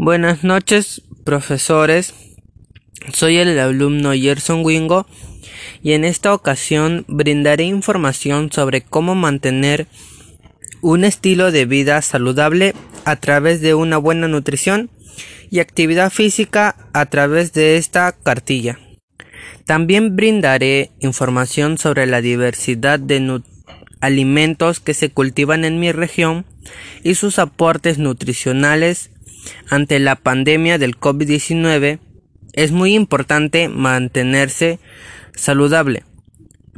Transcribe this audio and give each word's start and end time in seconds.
Buenas 0.00 0.44
noches, 0.44 1.02
profesores. 1.24 2.14
Soy 3.12 3.38
el 3.38 3.58
alumno 3.58 4.12
Gerson 4.12 4.64
Wingo 4.64 5.08
y 5.82 5.94
en 5.94 6.04
esta 6.04 6.32
ocasión 6.32 7.04
brindaré 7.08 7.64
información 7.64 8.52
sobre 8.52 8.80
cómo 8.80 9.16
mantener 9.16 9.88
un 10.82 11.02
estilo 11.02 11.50
de 11.50 11.66
vida 11.66 12.00
saludable 12.00 12.76
a 13.04 13.16
través 13.16 13.60
de 13.60 13.74
una 13.74 13.98
buena 13.98 14.28
nutrición 14.28 14.88
y 15.50 15.58
actividad 15.58 16.12
física 16.12 16.76
a 16.92 17.06
través 17.06 17.52
de 17.52 17.76
esta 17.76 18.12
cartilla. 18.12 18.78
También 19.66 20.14
brindaré 20.14 20.92
información 21.00 21.76
sobre 21.76 22.06
la 22.06 22.20
diversidad 22.20 23.00
de 23.00 23.42
alimentos 24.00 24.78
que 24.78 24.94
se 24.94 25.10
cultivan 25.10 25.64
en 25.64 25.80
mi 25.80 25.90
región 25.90 26.46
y 27.02 27.16
sus 27.16 27.40
aportes 27.40 27.98
nutricionales 27.98 29.10
ante 29.68 29.98
la 29.98 30.16
pandemia 30.16 30.78
del 30.78 30.98
COVID-19. 30.98 31.98
Es 32.52 32.72
muy 32.72 32.94
importante 32.94 33.68
mantenerse 33.68 34.78
saludable. 35.34 36.04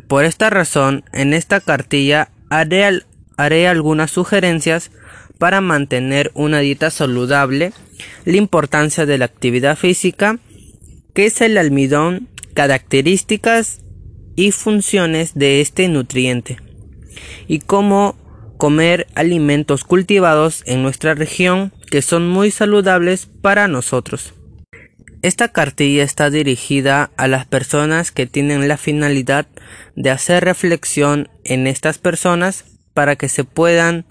Por 0.08 0.24
esta 0.24 0.50
razón, 0.50 1.04
en 1.12 1.32
esta 1.32 1.60
cartilla 1.60 2.30
haré, 2.48 3.02
haré 3.36 3.68
algunas 3.68 4.10
sugerencias 4.10 4.90
para 5.38 5.60
mantener 5.60 6.30
una 6.34 6.58
dieta 6.58 6.90
saludable, 6.90 7.72
la 8.24 8.36
importancia 8.36 9.06
de 9.06 9.16
la 9.16 9.24
actividad 9.24 9.78
física, 9.78 10.38
qué 11.14 11.26
es 11.26 11.40
el 11.40 11.56
almidón, 11.56 12.28
características 12.52 13.80
y 14.36 14.52
funciones 14.52 15.32
de 15.34 15.60
este 15.62 15.88
nutriente, 15.88 16.58
y 17.48 17.60
cómo 17.60 18.16
comer 18.58 19.06
alimentos 19.14 19.84
cultivados 19.84 20.62
en 20.66 20.82
nuestra 20.82 21.14
región 21.14 21.72
que 21.90 22.02
son 22.02 22.28
muy 22.28 22.50
saludables 22.50 23.26
para 23.26 23.68
nosotros. 23.68 24.34
Esta 25.22 25.48
cartilla 25.48 26.02
está 26.02 26.30
dirigida 26.30 27.10
a 27.18 27.28
las 27.28 27.44
personas 27.44 28.10
que 28.10 28.26
tienen 28.26 28.68
la 28.68 28.78
finalidad 28.78 29.46
de 29.96 30.10
hacer 30.10 30.44
reflexión 30.44 31.28
en 31.44 31.66
estas 31.66 31.98
personas 31.98 32.64
para 32.94 33.16
que 33.16 33.28
se 33.28 33.44
puedan 33.44 34.06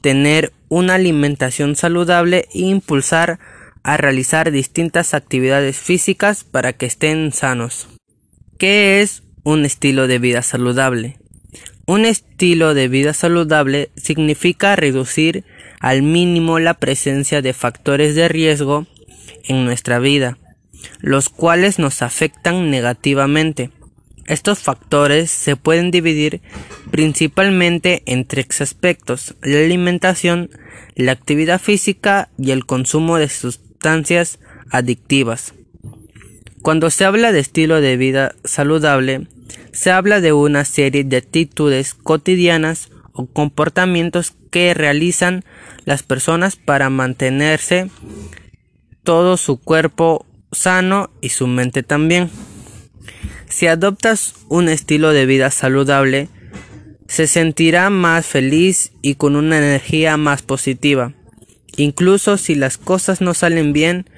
tener 0.00 0.52
una 0.70 0.94
alimentación 0.94 1.76
saludable 1.76 2.48
e 2.54 2.60
impulsar 2.60 3.38
a 3.82 3.96
realizar 3.98 4.50
distintas 4.50 5.12
actividades 5.12 5.76
físicas 5.76 6.44
para 6.44 6.72
que 6.72 6.86
estén 6.86 7.32
sanos. 7.32 7.88
¿Qué 8.56 9.02
es 9.02 9.22
un 9.42 9.64
estilo 9.64 10.06
de 10.06 10.18
vida 10.18 10.42
saludable? 10.42 11.18
Un 11.86 12.04
estilo 12.06 12.72
de 12.72 12.88
vida 12.88 13.12
saludable 13.14 13.90
significa 13.96 14.76
reducir 14.76 15.44
al 15.80 16.02
mínimo 16.02 16.58
la 16.58 16.74
presencia 16.74 17.42
de 17.42 17.54
factores 17.54 18.14
de 18.14 18.28
riesgo 18.28 18.86
en 19.44 19.64
nuestra 19.64 19.98
vida, 19.98 20.38
los 21.00 21.28
cuales 21.30 21.78
nos 21.78 22.02
afectan 22.02 22.70
negativamente. 22.70 23.70
Estos 24.26 24.60
factores 24.60 25.30
se 25.30 25.56
pueden 25.56 25.90
dividir 25.90 26.40
principalmente 26.90 28.02
en 28.06 28.26
tres 28.26 28.60
aspectos, 28.60 29.34
la 29.42 29.58
alimentación, 29.58 30.50
la 30.94 31.12
actividad 31.12 31.60
física 31.60 32.28
y 32.38 32.52
el 32.52 32.66
consumo 32.66 33.16
de 33.16 33.28
sustancias 33.28 34.38
adictivas. 34.70 35.54
Cuando 36.62 36.90
se 36.90 37.06
habla 37.06 37.32
de 37.32 37.40
estilo 37.40 37.80
de 37.80 37.96
vida 37.96 38.34
saludable, 38.44 39.26
se 39.72 39.90
habla 39.90 40.20
de 40.20 40.32
una 40.32 40.64
serie 40.64 41.04
de 41.04 41.16
actitudes 41.16 41.94
cotidianas 41.94 42.90
comportamientos 43.26 44.34
que 44.50 44.74
realizan 44.74 45.44
las 45.84 46.02
personas 46.02 46.56
para 46.56 46.90
mantenerse 46.90 47.90
todo 49.02 49.36
su 49.36 49.58
cuerpo 49.58 50.26
sano 50.52 51.10
y 51.20 51.30
su 51.30 51.46
mente 51.46 51.82
también. 51.82 52.30
Si 53.48 53.66
adoptas 53.66 54.34
un 54.48 54.68
estilo 54.68 55.12
de 55.12 55.26
vida 55.26 55.50
saludable, 55.50 56.28
se 57.08 57.26
sentirá 57.26 57.90
más 57.90 58.26
feliz 58.26 58.92
y 59.02 59.16
con 59.16 59.34
una 59.34 59.58
energía 59.58 60.16
más 60.16 60.42
positiva. 60.42 61.12
Incluso 61.76 62.36
si 62.36 62.54
las 62.54 62.78
cosas 62.78 63.20
no 63.20 63.34
salen 63.34 63.72
bien, 63.72 64.08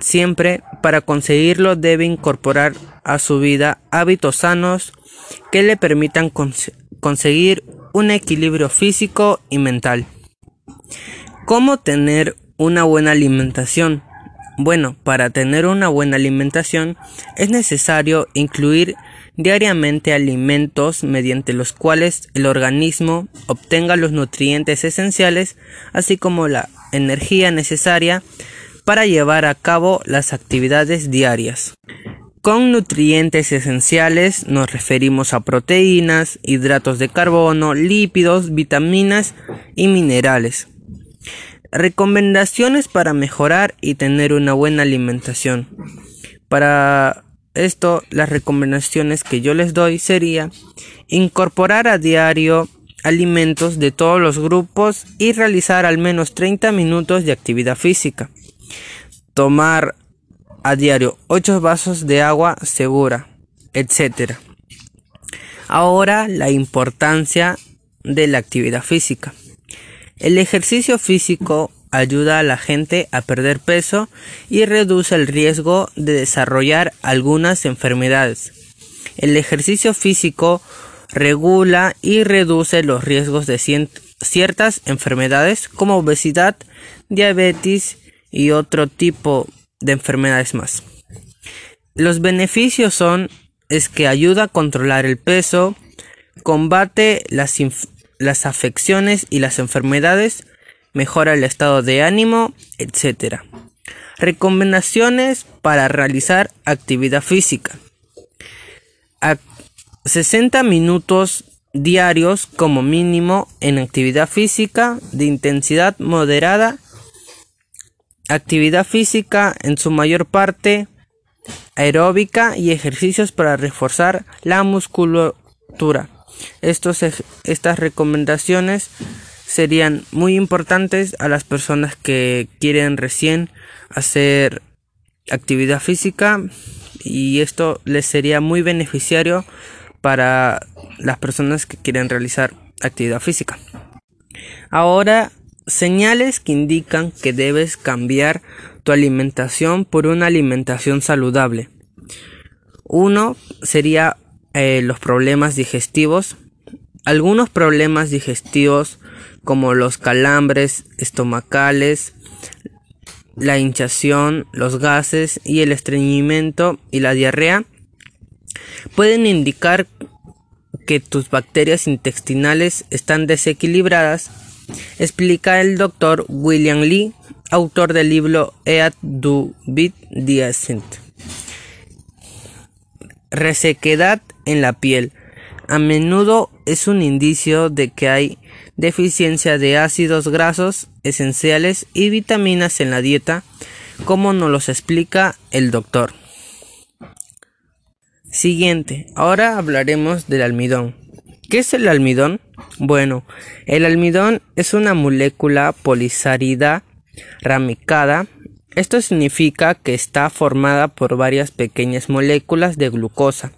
siempre 0.00 0.62
para 0.82 1.02
conseguirlo 1.02 1.76
debe 1.76 2.04
incorporar 2.04 2.74
a 3.04 3.18
su 3.18 3.40
vida 3.40 3.80
hábitos 3.90 4.36
sanos 4.36 4.92
que 5.52 5.62
le 5.62 5.76
permitan 5.76 6.30
conseguir 7.00 7.64
un 7.94 8.10
equilibrio 8.10 8.68
físico 8.68 9.40
y 9.48 9.58
mental. 9.58 10.04
¿Cómo 11.46 11.78
tener 11.78 12.36
una 12.56 12.82
buena 12.82 13.12
alimentación? 13.12 14.02
Bueno, 14.58 14.96
para 15.04 15.30
tener 15.30 15.64
una 15.64 15.86
buena 15.86 16.16
alimentación 16.16 16.96
es 17.36 17.50
necesario 17.50 18.26
incluir 18.34 18.96
diariamente 19.36 20.12
alimentos 20.12 21.04
mediante 21.04 21.52
los 21.52 21.72
cuales 21.72 22.28
el 22.34 22.46
organismo 22.46 23.28
obtenga 23.46 23.94
los 23.94 24.10
nutrientes 24.10 24.82
esenciales, 24.82 25.56
así 25.92 26.16
como 26.16 26.48
la 26.48 26.68
energía 26.90 27.52
necesaria 27.52 28.24
para 28.84 29.06
llevar 29.06 29.44
a 29.44 29.54
cabo 29.54 30.00
las 30.04 30.32
actividades 30.32 31.12
diarias. 31.12 31.74
Con 32.44 32.72
nutrientes 32.72 33.52
esenciales 33.52 34.48
nos 34.48 34.70
referimos 34.70 35.32
a 35.32 35.40
proteínas, 35.40 36.38
hidratos 36.42 36.98
de 36.98 37.08
carbono, 37.08 37.72
lípidos, 37.72 38.54
vitaminas 38.54 39.34
y 39.74 39.88
minerales. 39.88 40.68
Recomendaciones 41.72 42.86
para 42.86 43.14
mejorar 43.14 43.74
y 43.80 43.94
tener 43.94 44.34
una 44.34 44.52
buena 44.52 44.82
alimentación. 44.82 45.68
Para 46.50 47.24
esto, 47.54 48.02
las 48.10 48.28
recomendaciones 48.28 49.24
que 49.24 49.40
yo 49.40 49.54
les 49.54 49.72
doy 49.72 49.98
sería 49.98 50.50
incorporar 51.08 51.88
a 51.88 51.96
diario 51.96 52.68
alimentos 53.04 53.78
de 53.78 53.90
todos 53.90 54.20
los 54.20 54.38
grupos 54.38 55.06
y 55.16 55.32
realizar 55.32 55.86
al 55.86 55.96
menos 55.96 56.34
30 56.34 56.72
minutos 56.72 57.24
de 57.24 57.32
actividad 57.32 57.76
física. 57.76 58.28
Tomar 59.32 59.94
a 60.64 60.76
diario 60.76 61.18
8 61.26 61.60
vasos 61.60 62.06
de 62.06 62.22
agua 62.22 62.56
segura, 62.62 63.28
etc. 63.74 64.32
Ahora 65.68 66.26
la 66.26 66.50
importancia 66.50 67.56
de 68.02 68.26
la 68.26 68.38
actividad 68.38 68.82
física. 68.82 69.34
El 70.16 70.38
ejercicio 70.38 70.98
físico 70.98 71.70
ayuda 71.90 72.38
a 72.38 72.42
la 72.42 72.56
gente 72.56 73.08
a 73.12 73.20
perder 73.20 73.60
peso 73.60 74.08
y 74.48 74.64
reduce 74.64 75.14
el 75.14 75.26
riesgo 75.26 75.90
de 75.96 76.14
desarrollar 76.14 76.94
algunas 77.02 77.66
enfermedades. 77.66 78.52
El 79.18 79.36
ejercicio 79.36 79.92
físico 79.92 80.62
regula 81.10 81.94
y 82.00 82.24
reduce 82.24 82.82
los 82.82 83.04
riesgos 83.04 83.46
de 83.46 83.58
ciertas 83.58 84.80
enfermedades 84.86 85.68
como 85.68 85.98
obesidad, 85.98 86.56
diabetes 87.10 87.98
y 88.30 88.50
otro 88.50 88.86
tipo 88.86 89.46
de 89.46 89.63
enfermedades 89.80 90.54
más. 90.54 90.82
Los 91.94 92.20
beneficios 92.20 92.94
son 92.94 93.30
es 93.68 93.88
que 93.88 94.08
ayuda 94.08 94.44
a 94.44 94.48
controlar 94.48 95.06
el 95.06 95.16
peso, 95.16 95.76
combate 96.42 97.24
las, 97.28 97.56
las 98.18 98.46
afecciones 98.46 99.26
y 99.30 99.38
las 99.38 99.58
enfermedades, 99.58 100.46
mejora 100.92 101.34
el 101.34 101.44
estado 101.44 101.82
de 101.82 102.02
ánimo, 102.02 102.54
etc. 102.78 103.42
Recomendaciones 104.18 105.46
para 105.62 105.88
realizar 105.88 106.50
actividad 106.64 107.22
física. 107.22 107.78
A 109.20 109.36
60 110.04 110.62
minutos 110.62 111.44
diarios 111.74 112.46
como 112.46 112.82
mínimo 112.82 113.48
en 113.60 113.78
actividad 113.78 114.28
física 114.28 114.98
de 115.12 115.26
intensidad 115.26 115.98
moderada. 115.98 116.78
Actividad 118.28 118.86
física 118.86 119.54
en 119.62 119.76
su 119.76 119.90
mayor 119.90 120.26
parte 120.26 120.88
aeróbica 121.76 122.56
y 122.56 122.70
ejercicios 122.70 123.32
para 123.32 123.56
reforzar 123.56 124.24
la 124.42 124.62
musculatura. 124.62 126.08
Estos, 126.62 127.04
estas 127.44 127.78
recomendaciones 127.78 128.90
serían 129.46 130.04
muy 130.10 130.36
importantes 130.36 131.16
a 131.18 131.28
las 131.28 131.44
personas 131.44 131.96
que 131.96 132.48
quieren 132.60 132.96
recién 132.96 133.50
hacer 133.90 134.62
actividad 135.30 135.80
física 135.80 136.40
y 137.00 137.40
esto 137.40 137.80
les 137.84 138.06
sería 138.06 138.40
muy 138.40 138.62
beneficiario 138.62 139.44
para 140.00 140.60
las 140.98 141.18
personas 141.18 141.66
que 141.66 141.76
quieren 141.76 142.08
realizar 142.08 142.54
actividad 142.82 143.20
física. 143.20 143.58
Ahora, 144.70 145.30
señales 145.66 146.40
que 146.40 146.52
indican 146.52 147.10
que 147.10 147.32
debes 147.32 147.76
cambiar 147.76 148.42
tu 148.82 148.92
alimentación 148.92 149.84
por 149.84 150.06
una 150.06 150.26
alimentación 150.26 151.00
saludable. 151.00 151.68
Uno 152.84 153.36
sería 153.62 154.16
eh, 154.52 154.80
los 154.82 154.98
problemas 154.98 155.56
digestivos. 155.56 156.36
Algunos 157.04 157.50
problemas 157.50 158.10
digestivos 158.10 158.98
como 159.42 159.74
los 159.74 159.98
calambres 159.98 160.84
estomacales, 160.96 162.14
la 163.36 163.58
hinchación, 163.58 164.46
los 164.52 164.78
gases 164.78 165.40
y 165.44 165.60
el 165.60 165.72
estreñimiento 165.72 166.78
y 166.90 167.00
la 167.00 167.14
diarrea 167.14 167.64
pueden 168.94 169.26
indicar 169.26 169.86
que 170.86 171.00
tus 171.00 171.30
bacterias 171.30 171.86
intestinales 171.86 172.84
están 172.90 173.26
desequilibradas, 173.26 174.30
explica 174.98 175.60
el 175.60 175.76
doctor 175.76 176.24
William 176.28 176.80
Lee, 176.80 177.12
autor 177.50 177.92
del 177.92 178.08
libro 178.08 178.54
Eat 178.64 178.94
du 179.02 179.54
Bit 179.66 179.94
Diacent. 180.10 180.84
Resequedad 183.30 184.22
en 184.44 184.60
la 184.60 184.72
piel. 184.72 185.12
A 185.68 185.78
menudo 185.78 186.50
es 186.66 186.88
un 186.88 187.02
indicio 187.02 187.70
de 187.70 187.90
que 187.90 188.08
hay 188.08 188.38
deficiencia 188.76 189.58
de 189.58 189.78
ácidos 189.78 190.28
grasos 190.28 190.88
esenciales 191.02 191.86
y 191.94 192.10
vitaminas 192.10 192.80
en 192.80 192.90
la 192.90 193.00
dieta, 193.00 193.44
como 194.04 194.32
nos 194.32 194.50
los 194.50 194.68
explica 194.68 195.36
el 195.50 195.70
doctor. 195.70 196.12
Siguiente, 198.30 199.06
ahora 199.14 199.58
hablaremos 199.58 200.26
del 200.26 200.42
almidón. 200.42 201.03
¿Qué 201.54 201.60
es 201.60 201.72
el 201.72 201.86
almidón? 201.86 202.40
Bueno, 202.80 203.22
el 203.66 203.84
almidón 203.84 204.42
es 204.56 204.74
una 204.74 204.92
molécula 204.92 205.70
polisárida 205.70 206.82
ramicada. 207.42 208.26
Esto 208.74 209.00
significa 209.00 209.76
que 209.76 209.94
está 209.94 210.30
formada 210.30 210.88
por 210.88 211.16
varias 211.16 211.52
pequeñas 211.52 212.08
moléculas 212.08 212.76
de 212.76 212.90
glucosa, 212.90 213.52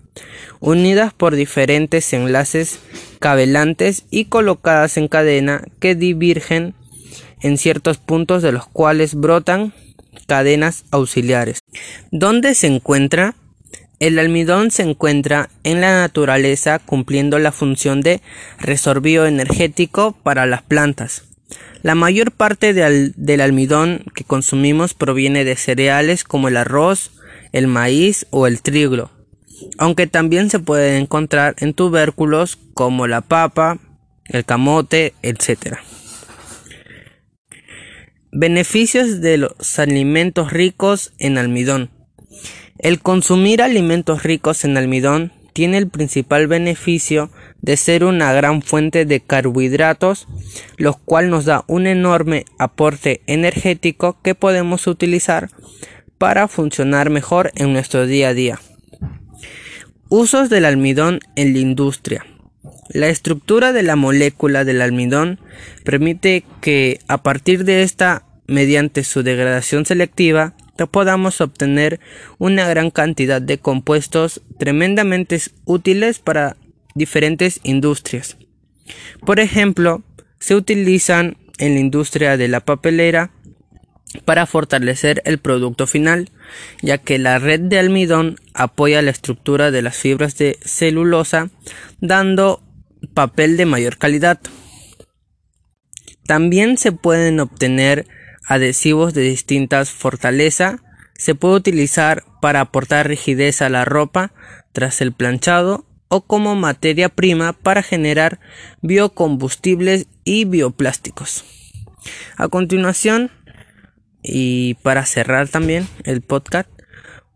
unidas 0.61 1.15
por 1.15 1.37
diferentes 1.37 2.13
enlaces 2.13 2.81
cabelantes 3.19 4.05
y 4.11 4.27
colocadas 4.27 4.99
en 4.99 5.09
cadena 5.09 5.63
que 5.81 5.95
divergen 5.95 6.75
en 7.41 7.57
ciertos 7.57 7.97
puntos 7.97 8.43
de 8.43 8.53
los 8.53 8.67
cuales 8.67 9.15
brotan 9.15 9.73
cadenas 10.27 10.85
auxiliares. 10.91 11.61
¿Dónde 12.11 12.55
se 12.55 12.67
encuentra? 12.67 13.37
El 13.99 14.19
almidón 14.19 14.71
se 14.71 14.83
encuentra 14.83 15.49
en 15.65 15.81
la 15.81 16.01
naturaleza 16.01 16.79
cumpliendo 16.79 17.39
la 17.39 17.51
función 17.51 18.03
de 18.03 18.21
resorbio 18.59 19.25
energético 19.25 20.13
para 20.23 20.45
las 20.45 20.63
plantas. 20.63 21.25
La 21.83 21.95
mayor 21.95 22.33
parte 22.33 22.75
del 22.75 23.41
almidón 23.41 24.05
que 24.15 24.25
consumimos 24.25 24.93
proviene 24.93 25.45
de 25.45 25.57
cereales 25.57 26.25
como 26.25 26.49
el 26.49 26.57
arroz, 26.59 27.13
el 27.53 27.69
maíz 27.69 28.27
o 28.31 28.47
el 28.47 28.61
trigo, 28.61 29.11
aunque 29.79 30.07
también 30.07 30.51
se 30.51 30.59
puede 30.59 30.99
encontrar 30.99 31.55
en 31.59 31.73
tubérculos 31.73 32.59
como 32.75 33.07
la 33.07 33.23
papa, 33.23 33.79
el 34.27 34.45
camote, 34.45 35.15
etc. 35.23 35.79
Beneficios 38.33 39.21
de 39.23 39.39
los 39.39 39.79
alimentos 39.79 40.53
ricos 40.53 41.13
en 41.19 41.39
almidón. 41.39 41.91
El 42.79 43.01
consumir 43.01 43.63
alimentos 43.63 44.23
ricos 44.23 44.65
en 44.65 44.77
almidón 44.77 45.33
tiene 45.53 45.79
el 45.79 45.89
principal 45.89 46.47
beneficio 46.49 47.31
de 47.63 47.79
ser 47.79 48.05
una 48.05 48.33
gran 48.35 48.61
fuente 48.61 49.07
de 49.07 49.21
carbohidratos, 49.21 50.29
lo 50.77 50.95
cual 50.95 51.31
nos 51.31 51.47
da 51.47 51.65
un 51.67 51.87
enorme 51.87 52.45
aporte 52.59 53.23
energético 53.27 54.19
que 54.23 54.35
podemos 54.35 54.87
utilizar 54.87 55.49
para 56.19 56.49
funcionar 56.49 57.09
mejor 57.09 57.53
en 57.55 57.73
nuestro 57.73 58.07
día 58.07 58.29
a 58.29 58.35
día. 58.35 58.61
Usos 60.11 60.51
del 60.51 60.67
almidón 60.67 61.21
en 61.37 61.55
la 61.55 61.59
industria. 61.61 62.27
La 62.91 63.09
estructura 63.09 63.73
de 63.73 63.83
la 63.83 63.97
molécula 63.97 64.65
del 64.65 64.83
almidón 64.83 65.41
permite 65.85 66.45
que 66.61 67.01
a 67.09 67.23
partir 67.23 67.65
de 67.65 67.83
esta, 67.83 68.27
mediante 68.47 69.05
su 69.05 69.23
degradación 69.23 69.87
selectiva, 69.87 70.55
podamos 70.85 71.41
obtener 71.41 72.01
una 72.37 72.69
gran 72.69 72.91
cantidad 72.91 73.41
de 73.41 73.59
compuestos 73.59 74.43
tremendamente 74.59 75.41
útiles 75.65 76.19
para 76.19 76.57
diferentes 76.95 77.61
industrias. 77.63 78.37
Por 79.25 79.41
ejemplo, 79.41 80.03
se 80.39 80.55
utilizan 80.55 81.39
en 81.59 81.75
la 81.75 81.81
industria 81.81 82.37
de 82.37 82.49
la 82.49 82.61
papelera 82.61 83.31
para 84.25 84.47
fortalecer 84.47 85.23
el 85.25 85.39
producto 85.39 85.87
final, 85.87 86.31
ya 86.83 86.99
que 86.99 87.19
la 87.19 87.39
red 87.39 87.61
de 87.61 87.79
almidón 87.79 88.37
apoya 88.55 89.03
la 89.03 89.11
estructura 89.11 89.71
de 89.71 89.83
las 89.83 89.97
fibras 89.97 90.37
de 90.39 90.59
celulosa, 90.65 91.51
dando 92.01 92.63
papel 93.15 93.57
de 93.57 93.67
mayor 93.67 93.99
calidad. 93.99 94.39
También 96.27 96.77
se 96.77 96.93
pueden 96.93 97.41
obtener 97.41 98.07
adhesivos 98.47 99.15
de 99.15 99.23
distintas 99.23 99.91
fortaleza 99.91 100.83
se 101.19 101.35
puede 101.35 101.57
utilizar 101.57 102.25
para 102.41 102.61
aportar 102.61 103.09
rigidez 103.09 103.63
a 103.63 103.69
la 103.69 103.85
ropa 103.85 104.33
tras 104.73 105.01
el 105.01 105.13
planchado 105.13 105.87
o 106.09 106.23
como 106.23 106.55
materia 106.55 107.09
prima 107.09 107.53
para 107.53 107.83
generar 107.83 108.39
biocombustibles 108.83 110.07
y 110.25 110.45
bioplásticos. 110.45 111.45
A 112.37 112.49
continuación, 112.49 113.31
y 114.23 114.75
para 114.75 115.07
cerrar 115.07 115.49
también 115.49 115.87
el 116.05 116.21
podcast, 116.21 116.69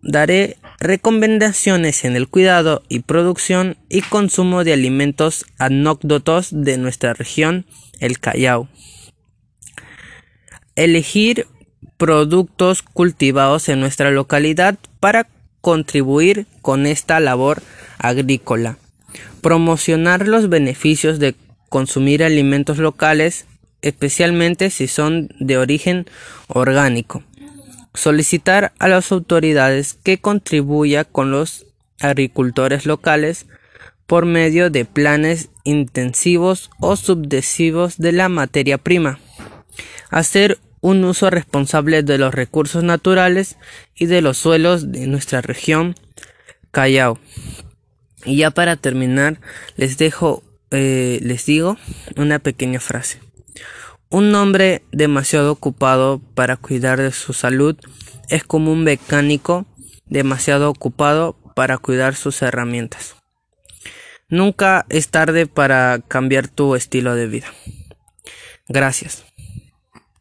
daré 0.02 0.56
recomendaciones 0.80 2.04
en 2.04 2.16
el 2.16 2.28
cuidado 2.28 2.82
y 2.88 3.00
producción 3.00 3.76
y 3.88 4.02
consumo 4.02 4.64
de 4.64 4.72
alimentos 4.72 5.46
anécdotos 5.58 6.48
de 6.50 6.78
nuestra 6.78 7.12
región, 7.14 7.66
el 8.00 8.18
Callao. 8.18 8.68
Elegir 10.80 11.46
productos 11.98 12.80
cultivados 12.80 13.68
en 13.68 13.80
nuestra 13.80 14.10
localidad 14.10 14.78
para 14.98 15.28
contribuir 15.60 16.46
con 16.62 16.86
esta 16.86 17.20
labor 17.20 17.62
agrícola. 17.98 18.78
Promocionar 19.42 20.26
los 20.26 20.48
beneficios 20.48 21.18
de 21.18 21.34
consumir 21.68 22.24
alimentos 22.24 22.78
locales, 22.78 23.44
especialmente 23.82 24.70
si 24.70 24.88
son 24.88 25.28
de 25.38 25.58
origen 25.58 26.06
orgánico. 26.48 27.24
Solicitar 27.92 28.72
a 28.78 28.88
las 28.88 29.12
autoridades 29.12 29.92
que 29.92 30.18
contribuya 30.18 31.04
con 31.04 31.30
los 31.30 31.66
agricultores 32.00 32.86
locales 32.86 33.44
por 34.06 34.24
medio 34.24 34.70
de 34.70 34.86
planes 34.86 35.50
intensivos 35.64 36.70
o 36.80 36.96
subdesivos 36.96 37.98
de 37.98 38.12
la 38.12 38.30
materia 38.30 38.78
prima. 38.78 39.18
Hacer 40.08 40.58
un 40.80 41.04
uso 41.04 41.30
responsable 41.30 42.02
de 42.02 42.18
los 42.18 42.34
recursos 42.34 42.82
naturales 42.82 43.56
y 43.94 44.06
de 44.06 44.22
los 44.22 44.38
suelos 44.38 44.92
de 44.92 45.06
nuestra 45.06 45.40
región 45.40 45.94
Callao. 46.70 47.18
Y 48.24 48.36
ya 48.36 48.50
para 48.50 48.76
terminar, 48.76 49.40
les 49.76 49.98
dejo, 49.98 50.42
eh, 50.70 51.18
les 51.22 51.46
digo 51.46 51.76
una 52.16 52.38
pequeña 52.38 52.80
frase. 52.80 53.20
Un 54.08 54.34
hombre 54.34 54.82
demasiado 54.92 55.52
ocupado 55.52 56.20
para 56.34 56.56
cuidar 56.56 57.00
de 57.00 57.12
su 57.12 57.32
salud 57.32 57.76
es 58.28 58.44
como 58.44 58.72
un 58.72 58.84
mecánico 58.84 59.66
demasiado 60.06 60.68
ocupado 60.68 61.36
para 61.54 61.78
cuidar 61.78 62.14
sus 62.14 62.42
herramientas. 62.42 63.16
Nunca 64.28 64.86
es 64.88 65.08
tarde 65.08 65.46
para 65.46 66.00
cambiar 66.06 66.48
tu 66.48 66.74
estilo 66.76 67.14
de 67.14 67.26
vida. 67.26 67.46
Gracias. 68.68 69.29